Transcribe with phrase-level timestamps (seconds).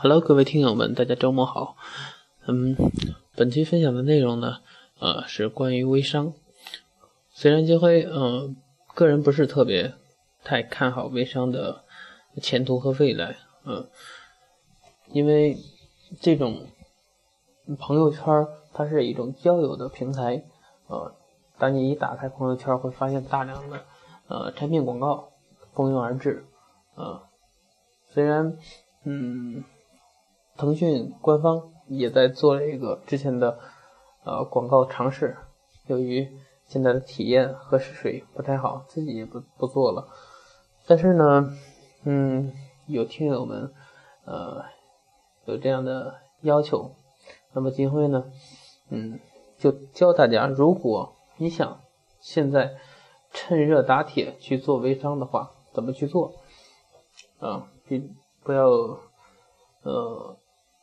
[0.00, 1.76] Hello，各位听友们，大家周末好。
[2.46, 2.76] 嗯，
[3.34, 4.58] 本期分享的内容呢，
[5.00, 6.34] 呃，是关于微商。
[7.32, 8.54] 虽然金辉，呃，
[8.94, 9.94] 个人不是特别
[10.44, 11.82] 太看好微商的
[12.40, 13.88] 前途和未来，嗯，
[15.08, 15.56] 因为
[16.20, 16.68] 这种
[17.76, 18.22] 朋友圈
[18.72, 20.44] 它是一种交友的平台，
[20.86, 21.12] 呃，
[21.58, 23.80] 当你一打开朋友圈，会发现大量的
[24.28, 25.32] 呃产品广告
[25.74, 26.46] 蜂拥而至，
[26.94, 27.20] 呃，
[28.14, 28.56] 虽然，
[29.02, 29.64] 嗯。
[30.58, 33.60] 腾讯官方也在做了一个之前的
[34.24, 35.36] 呃广告尝试，
[35.86, 36.28] 由于
[36.66, 40.08] 现在的体验和试水不太好，自己也不不做了。
[40.84, 41.56] 但是呢，
[42.02, 42.52] 嗯，
[42.88, 43.72] 有听友们
[44.24, 44.64] 呃
[45.44, 46.90] 有这样的要求，
[47.52, 48.24] 那么金辉呢，
[48.90, 49.20] 嗯，
[49.58, 51.80] 就教大家，如果你想
[52.20, 52.74] 现在
[53.32, 56.34] 趁热打铁去做微商的话，怎么去做？
[57.38, 57.94] 啊，不
[58.42, 58.68] 不要
[59.82, 60.36] 呃。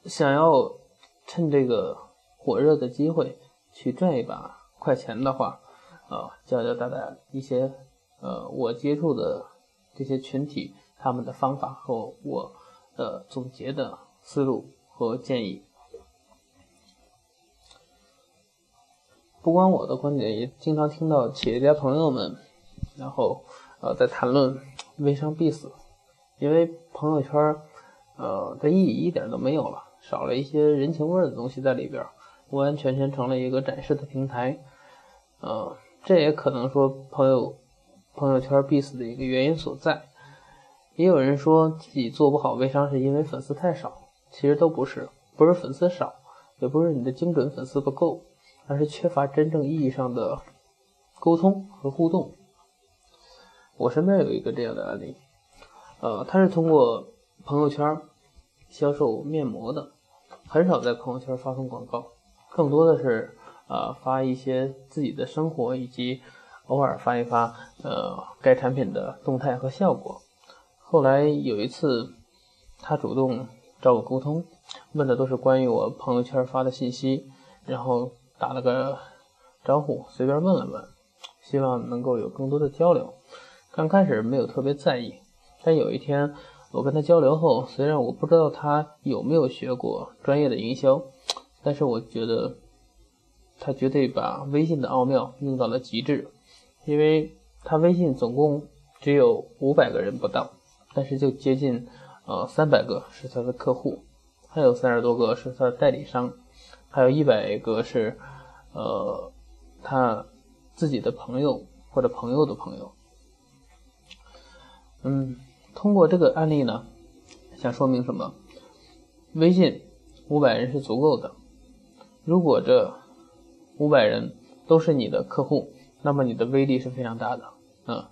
[0.06, 0.72] 想要
[1.26, 1.98] 趁这个
[2.38, 3.40] 火热的机会
[3.74, 5.60] 去赚一把快钱的话，
[6.08, 7.74] 啊，教教大家一些
[8.22, 9.46] 呃我接触的
[9.96, 12.52] 这些群体他们的方法和我
[12.96, 15.64] 的总结的思路和建议。
[19.42, 22.36] 不光我的观点，也经常听到企业家朋友们，
[22.96, 23.44] 然后
[23.80, 24.60] 呃在谈论
[24.98, 25.72] 微商必死，
[26.38, 27.56] 因为朋友圈
[28.18, 29.85] 呃的意义一点都没有了。
[30.08, 32.06] 少了一些人情味的东西在里边，
[32.52, 34.60] 完完全全成了一个展示的平台。
[35.40, 37.58] 呃，这也可能说朋友
[38.14, 40.04] 朋友圈必死的一个原因所在。
[40.96, 43.98] 也有人说自己做不好微商是因为粉丝太少，
[44.30, 46.14] 其实都不是，不是粉丝少，
[46.60, 48.22] 也不是你的精准粉丝不够，
[48.68, 50.40] 而是缺乏真正意义上的
[51.20, 52.36] 沟通和互动。
[53.76, 55.18] 我身边有一个这样的案例，
[56.00, 57.08] 呃，他是通过
[57.44, 58.00] 朋友圈
[58.70, 59.95] 销售面膜的。
[60.48, 62.06] 很少在朋友圈发送广告，
[62.52, 63.36] 更多的是
[63.68, 66.22] 呃发一些自己的生活，以及
[66.68, 70.22] 偶尔发一发呃该产品的动态和效果。
[70.80, 72.14] 后来有一次，
[72.80, 73.48] 他主动
[73.82, 74.46] 找我沟通，
[74.94, 77.28] 问的都是关于我朋友圈发的信息，
[77.66, 78.98] 然后打了个
[79.64, 80.88] 招呼，随便问了问，
[81.42, 83.14] 希望能够有更多的交流。
[83.72, 85.16] 刚开始没有特别在意，
[85.64, 86.34] 但有一天。
[86.76, 91.02] 我跟他交流后，虽然我不知道他有没有学过专业的营销，
[91.64, 92.58] 但是我觉得
[93.62, 96.28] 他绝对把微信的奥妙用到了极致。
[96.84, 98.68] 因为他微信总共
[99.00, 100.52] 只有五百个人不到，
[100.94, 101.88] 但是就接近
[102.26, 104.04] 呃三百个是他的客户，
[104.50, 106.34] 还有三十多个是他的代理商，
[106.90, 108.20] 还有一百个是
[108.74, 109.32] 呃
[109.82, 110.26] 他
[110.74, 112.92] 自己的朋友或者朋友的朋友。
[115.04, 115.38] 嗯。
[115.76, 116.88] 通过这个案例呢，
[117.58, 118.34] 想说明什么？
[119.34, 119.82] 微信
[120.30, 121.34] 五百人是足够的。
[122.24, 122.94] 如果这
[123.78, 124.34] 五百人
[124.66, 127.44] 都是你的客户，那么你的威力是非常大的。
[127.88, 128.06] 嗯，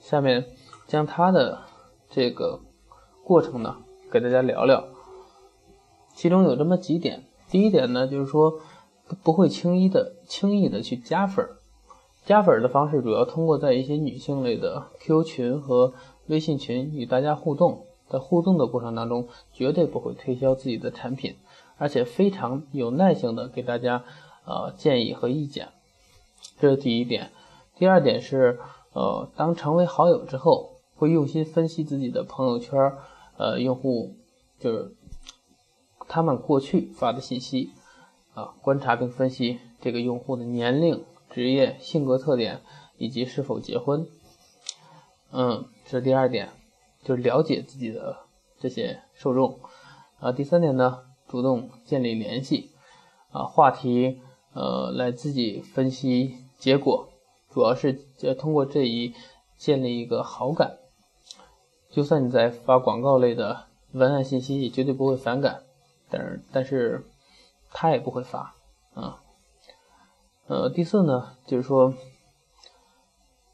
[0.00, 0.44] 下面
[0.88, 1.62] 将他的
[2.10, 2.60] 这个
[3.22, 3.76] 过程呢，
[4.10, 4.84] 给大家聊聊。
[6.14, 7.24] 其中有这么几点。
[7.48, 8.60] 第一点呢，就是说
[9.22, 11.56] 不会轻易的、轻易的去加粉儿。
[12.26, 15.94] 加粉儿的方式主要通过在一些女性类的 Q 群和。
[16.26, 21.36] 微信群与大家互动，在互动的过程当中，绝对不会推销自己的产品，
[21.76, 24.04] 而且非常有耐性的给大家
[24.44, 25.68] 呃建议和意见，
[26.58, 27.30] 这是第一点。
[27.76, 28.60] 第二点是，
[28.92, 32.92] 呃，当成为好友之后，会用心分析自己的朋友圈，
[33.36, 34.14] 呃，用户
[34.60, 34.94] 就是
[36.06, 37.70] 他们过去发的信息，
[38.34, 42.60] 啊，观察并分析这个用户的年龄、职业、性格特点
[42.96, 44.06] 以及是否结婚。
[45.32, 46.48] 嗯，这是第二点，
[47.02, 48.16] 就是了解自己的
[48.58, 49.60] 这些受众。
[50.18, 52.70] 啊，第三点呢，主动建立联系，
[53.30, 54.22] 啊，话题，
[54.54, 57.10] 呃，来自己分析结果，
[57.50, 57.92] 主要是
[58.38, 59.14] 通过这一
[59.58, 60.78] 建立一个好感。
[61.90, 65.64] 就算你在发广告类的文案信息，也绝对不会反感，
[66.08, 67.06] 但是但是
[67.70, 68.54] 他也不会发，
[68.94, 69.20] 啊，
[70.46, 71.92] 呃，第四呢，就是说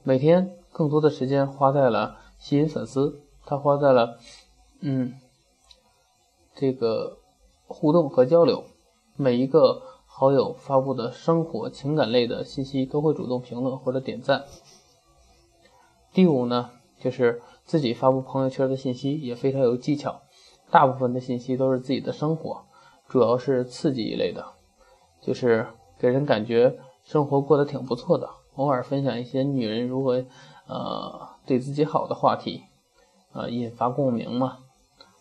[0.05, 0.57] 每天。
[0.73, 4.19] 更多的时间花在了吸引粉丝，他花在了，
[4.81, 5.13] 嗯，
[6.55, 7.19] 这个
[7.67, 8.65] 互动和交流。
[9.15, 14.47] 每一个好友发布的生活、情感类的信息，都会主动评论或者点赞。
[16.15, 20.23] 第五呢，就是自己发布朋友圈的信息也非常有技巧，
[20.71, 22.65] 大部分的信息都是自己的生活，
[23.07, 24.55] 主要是刺激一类的，
[25.21, 25.67] 就是
[25.99, 28.31] 给人感觉生活过得挺不错的。
[28.55, 30.25] 偶尔分享一些女人如何。
[30.71, 32.63] 呃，对自己好的话题，
[33.33, 34.59] 呃，引发共鸣嘛。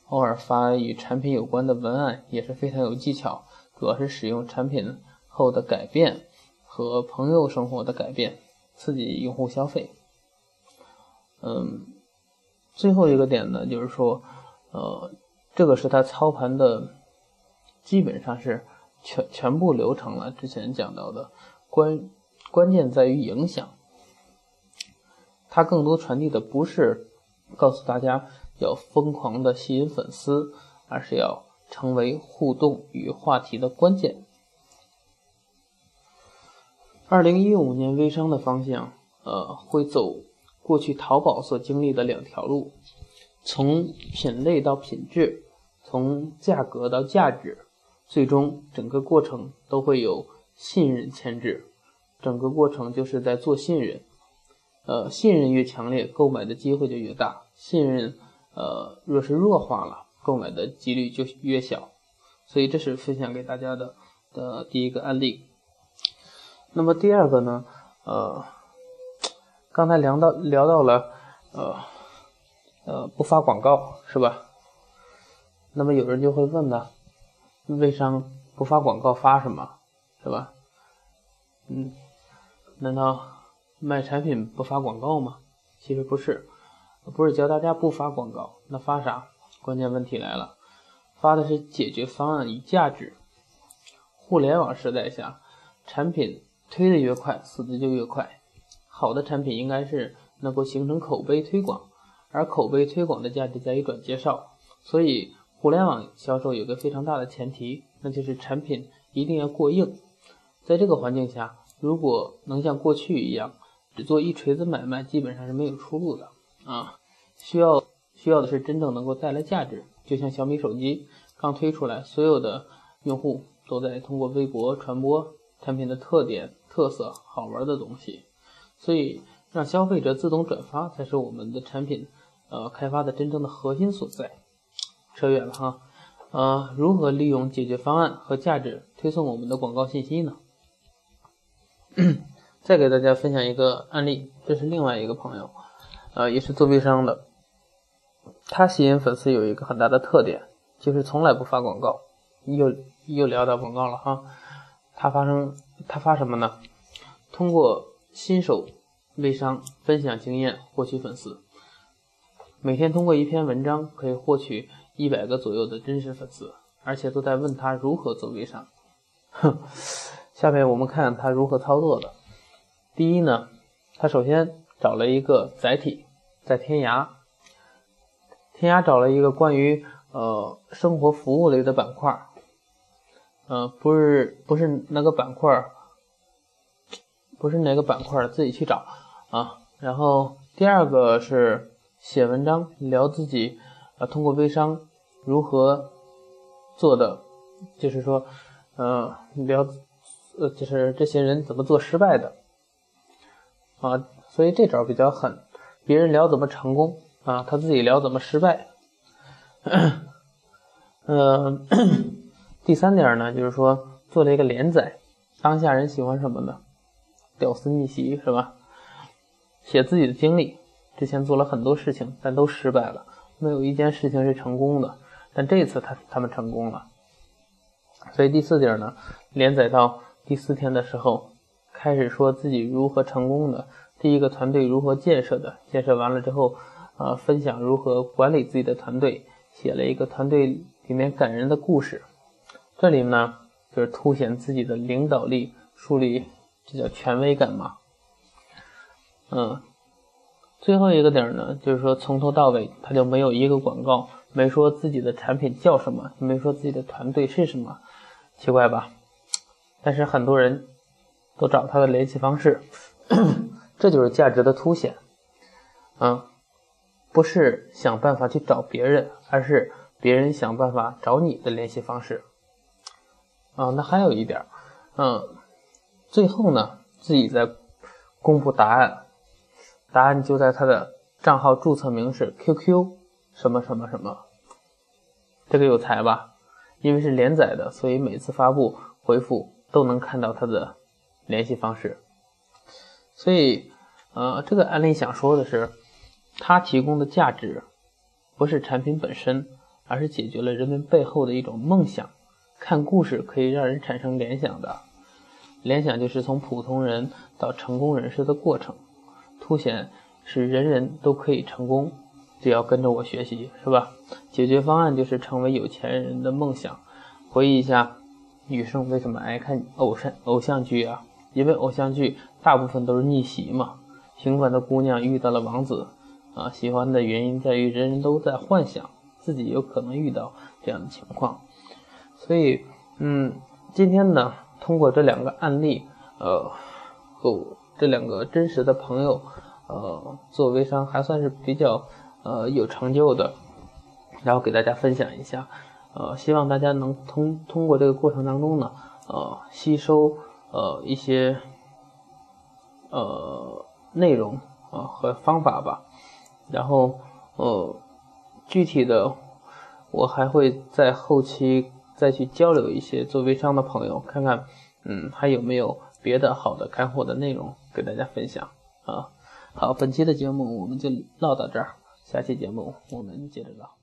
[0.09, 6.27] 偶尔发与产品有关的文案也是非常有技巧，主要是使用产品后的改变
[6.65, 8.37] 和朋友生活的改变，
[8.75, 9.91] 刺激用户消费。
[11.41, 11.87] 嗯，
[12.73, 14.21] 最后一个点呢，就是说，
[14.71, 15.11] 呃，
[15.55, 16.95] 这个是他操盘的，
[17.83, 18.65] 基本上是
[19.01, 20.29] 全全部流程了。
[20.29, 21.31] 之前讲到的
[21.69, 22.09] 关
[22.51, 23.69] 关键在于影响，
[25.49, 27.07] 它更多传递的不是
[27.57, 28.29] 告诉大家。
[28.61, 30.53] 要疯狂的吸引粉丝，
[30.89, 34.25] 而是要成为互动与话题的关键。
[37.07, 38.91] 二零一五年微商的方向，
[39.23, 40.17] 呃，会走
[40.61, 42.73] 过去淘宝所经历的两条路，
[43.43, 45.45] 从品类到品质，
[45.81, 47.59] 从价格到价值，
[48.09, 51.65] 最终整个过程都会有信任牵制。
[52.21, 54.01] 整个过程就是在做信任，
[54.89, 57.43] 呃，信任越强烈，购买的机会就越大。
[57.53, 58.17] 信任。
[58.55, 61.89] 呃，若是弱化了，购买的几率就越小，
[62.47, 63.93] 所以这是分享给大家的
[64.33, 65.45] 的第一个案例。
[66.73, 67.63] 那么第二个呢？
[68.05, 68.43] 呃，
[69.71, 71.11] 刚才聊到聊到了，
[71.53, 71.75] 呃
[72.85, 74.47] 呃，不发广告是吧？
[75.73, 76.89] 那么有人就会问呢，
[77.67, 78.23] 微商
[78.55, 79.69] 不发广告发什么？
[80.23, 80.51] 是吧？
[81.67, 81.93] 嗯，
[82.79, 83.38] 难道
[83.79, 85.37] 卖产品不发广告吗？
[85.79, 86.47] 其实不是。
[87.15, 89.29] 不是教大家不发广告，那发啥？
[89.63, 90.57] 关键问题来了，
[91.15, 93.13] 发的是解决方案与价值。
[94.15, 95.41] 互联网时代下，
[95.87, 98.41] 产品推的越快，死的就越快。
[98.87, 101.89] 好的产品应该是能够形成口碑推广，
[102.31, 104.51] 而口碑推广的价值在于转介绍。
[104.83, 109.95] 所以，互联网销售有个非常大的前提，那就是产品一定要过硬。
[110.63, 113.53] 在这个环境下，如果能像过去一样
[113.99, 116.29] 只做一锤子买卖，基本上是没有出路的。
[116.65, 116.99] 啊，
[117.35, 117.83] 需要
[118.15, 122.67] 需要的是真正能够带来价值，就像小米手机刚推出来，所有的
[123.03, 128.23] 用户都在通过微博传播产品的特点、特色、好玩的东西，
[128.77, 132.07] 所以让消费者自动转发才是我们的产品
[132.47, 134.31] 呃开发的真正的核心所在。
[135.13, 135.81] 扯远了哈，
[136.31, 140.37] 呃，如何利用解决方案和价值推送我们的广告信息呢？
[142.69, 145.49] 再给大家分享一个案例，这是另外一个朋友。
[146.13, 147.25] 呃，也是做微商的，
[148.45, 150.43] 他吸引粉丝有一个很大的特点，
[150.77, 152.01] 就是从来不发广告。
[152.45, 152.71] 又
[153.07, 154.21] 又聊到广告了哈，
[154.95, 155.57] 他发生
[155.87, 156.59] 他发什么呢？
[157.31, 158.67] 通过新手
[159.15, 161.41] 微商分享经验获取粉丝，
[162.61, 168.67] 每天通过一篇文章可以获取一百个左右的真实粉丝，而且都在问他如何做微商。
[169.31, 169.57] 哼，
[170.35, 172.13] 下面我们看他如何操作的。
[172.99, 173.47] 第一呢，
[173.95, 174.57] 他首先。
[174.81, 176.05] 找了一个载体，
[176.45, 177.07] 在天涯，
[178.53, 182.17] 天涯找了一个关于呃生活服务类的板块，
[183.47, 185.65] 呃不是不是那个板块，
[187.37, 188.85] 不是哪个板块自己去找
[189.31, 189.57] 啊。
[189.79, 193.59] 然后第二个是写文章聊自己
[193.97, 194.87] 呃通过微商
[195.25, 195.91] 如何
[196.77, 197.19] 做的，
[197.77, 198.25] 就是说
[198.77, 199.67] 呃聊
[200.37, 202.38] 呃就是这些人怎么做失败的
[203.81, 204.07] 啊。
[204.29, 205.39] 所以这招比较狠，
[205.85, 208.67] 别人聊怎么成功啊，他自己聊怎么失败。
[211.07, 211.65] 嗯，
[212.63, 214.97] 第三点呢，就是说做了一个连载，
[215.41, 216.61] 当下人喜欢什么呢？
[217.39, 218.53] 屌丝逆袭是吧？
[219.63, 220.57] 写自己的经历，
[220.97, 223.05] 之前做了很多事情，但都失败了，
[223.39, 224.95] 没有一件事情是成功的。
[225.33, 226.85] 但这次他他们成功了。
[228.13, 228.95] 所以第四点呢，
[229.31, 231.31] 连载到第四天的时候，
[231.81, 233.67] 开始说自己如何成功的。
[233.99, 235.59] 第一个团队如何建设的？
[235.71, 236.55] 建设完了之后，
[236.97, 240.45] 呃，分享如何管理自己的团队，写了一个团队
[240.87, 242.03] 里面感人的故事。
[242.77, 243.35] 这里呢，
[243.73, 246.25] 就是凸显自己的领导力，树立
[246.65, 247.77] 这叫权威感嘛。
[249.31, 249.61] 嗯，
[250.59, 257.79] 最后一个点呢，就是说从头到尾他就没有一个广告，没说自己的产品叫什么，没说自己的团队是什么，
[258.37, 258.89] 奇怪吧？
[259.81, 260.65] 但是很多人
[261.39, 262.61] 都找他的联系方式。
[263.79, 264.97] 这就是价值的凸显，
[265.97, 266.25] 啊，
[267.13, 272.25] 不是想办法去找别人，而是别人想办法找你的联系方式，
[273.55, 274.45] 啊，那还有一点，
[274.97, 275.29] 嗯，
[276.09, 277.49] 最后呢，自己在
[278.21, 279.05] 公布答案，
[279.93, 282.97] 答案就在他的账号注册名是 QQ
[283.33, 284.25] 什么什么什么，
[285.49, 286.35] 这个有才吧？
[286.81, 290.75] 因为是连载的，所以每次发布回复都能看到他的
[291.29, 291.99] 联系方式。
[293.13, 293.71] 所以，
[294.13, 295.69] 呃，这个案例想说的是，
[296.39, 297.63] 它提供的价值
[298.35, 299.47] 不是产品本身，
[299.87, 302.09] 而是解决了人们背后的一种梦想。
[302.59, 304.81] 看故事可以让人产生联想的，
[305.61, 308.75] 联想就是从普通人到成功人士的过程，
[309.39, 309.89] 凸显
[310.25, 311.91] 是人人都可以成功，
[312.41, 313.91] 只要跟着我学习，是吧？
[314.31, 316.79] 解决方案就是成为有钱人的梦想。
[317.29, 317.97] 回忆一下，
[318.47, 321.03] 女生为什么爱看偶像偶像剧啊？
[321.33, 323.75] 因为偶像剧大部分都是逆袭嘛。
[324.17, 325.87] 平凡的姑娘遇到了王子，
[326.35, 331.39] 啊，喜欢的原因在于人人都在幻想自己有可能遇到这样的情况。
[332.15, 332.65] 所以，
[332.97, 333.33] 嗯，
[333.71, 335.83] 今天呢，通过这两个案例，
[336.19, 336.51] 呃，
[337.15, 339.21] 和这两个真实的朋友，
[339.67, 341.85] 呃，做微商还算是比较
[342.23, 343.33] 呃有成就的，
[344.23, 345.47] 然后给大家分享一下，
[345.93, 348.69] 呃，希望大家能通通过这个过程当中呢，
[349.07, 350.17] 呃，吸收
[350.51, 351.41] 呃一些
[352.89, 354.39] 呃内容
[354.71, 355.85] 啊和方法吧，
[356.49, 356.99] 然后
[357.35, 357.75] 呃
[358.47, 359.15] 具体的
[359.91, 361.71] 我还会在后期。
[361.99, 364.45] 再去交流一些做微商的朋友，看看，
[364.85, 368.51] 嗯，还有没有别的好的干货的内容给大家分享
[368.85, 369.09] 啊？
[369.53, 371.75] 好，本期的节目我们就唠到这儿，
[372.05, 373.78] 下期节目我们接着唠。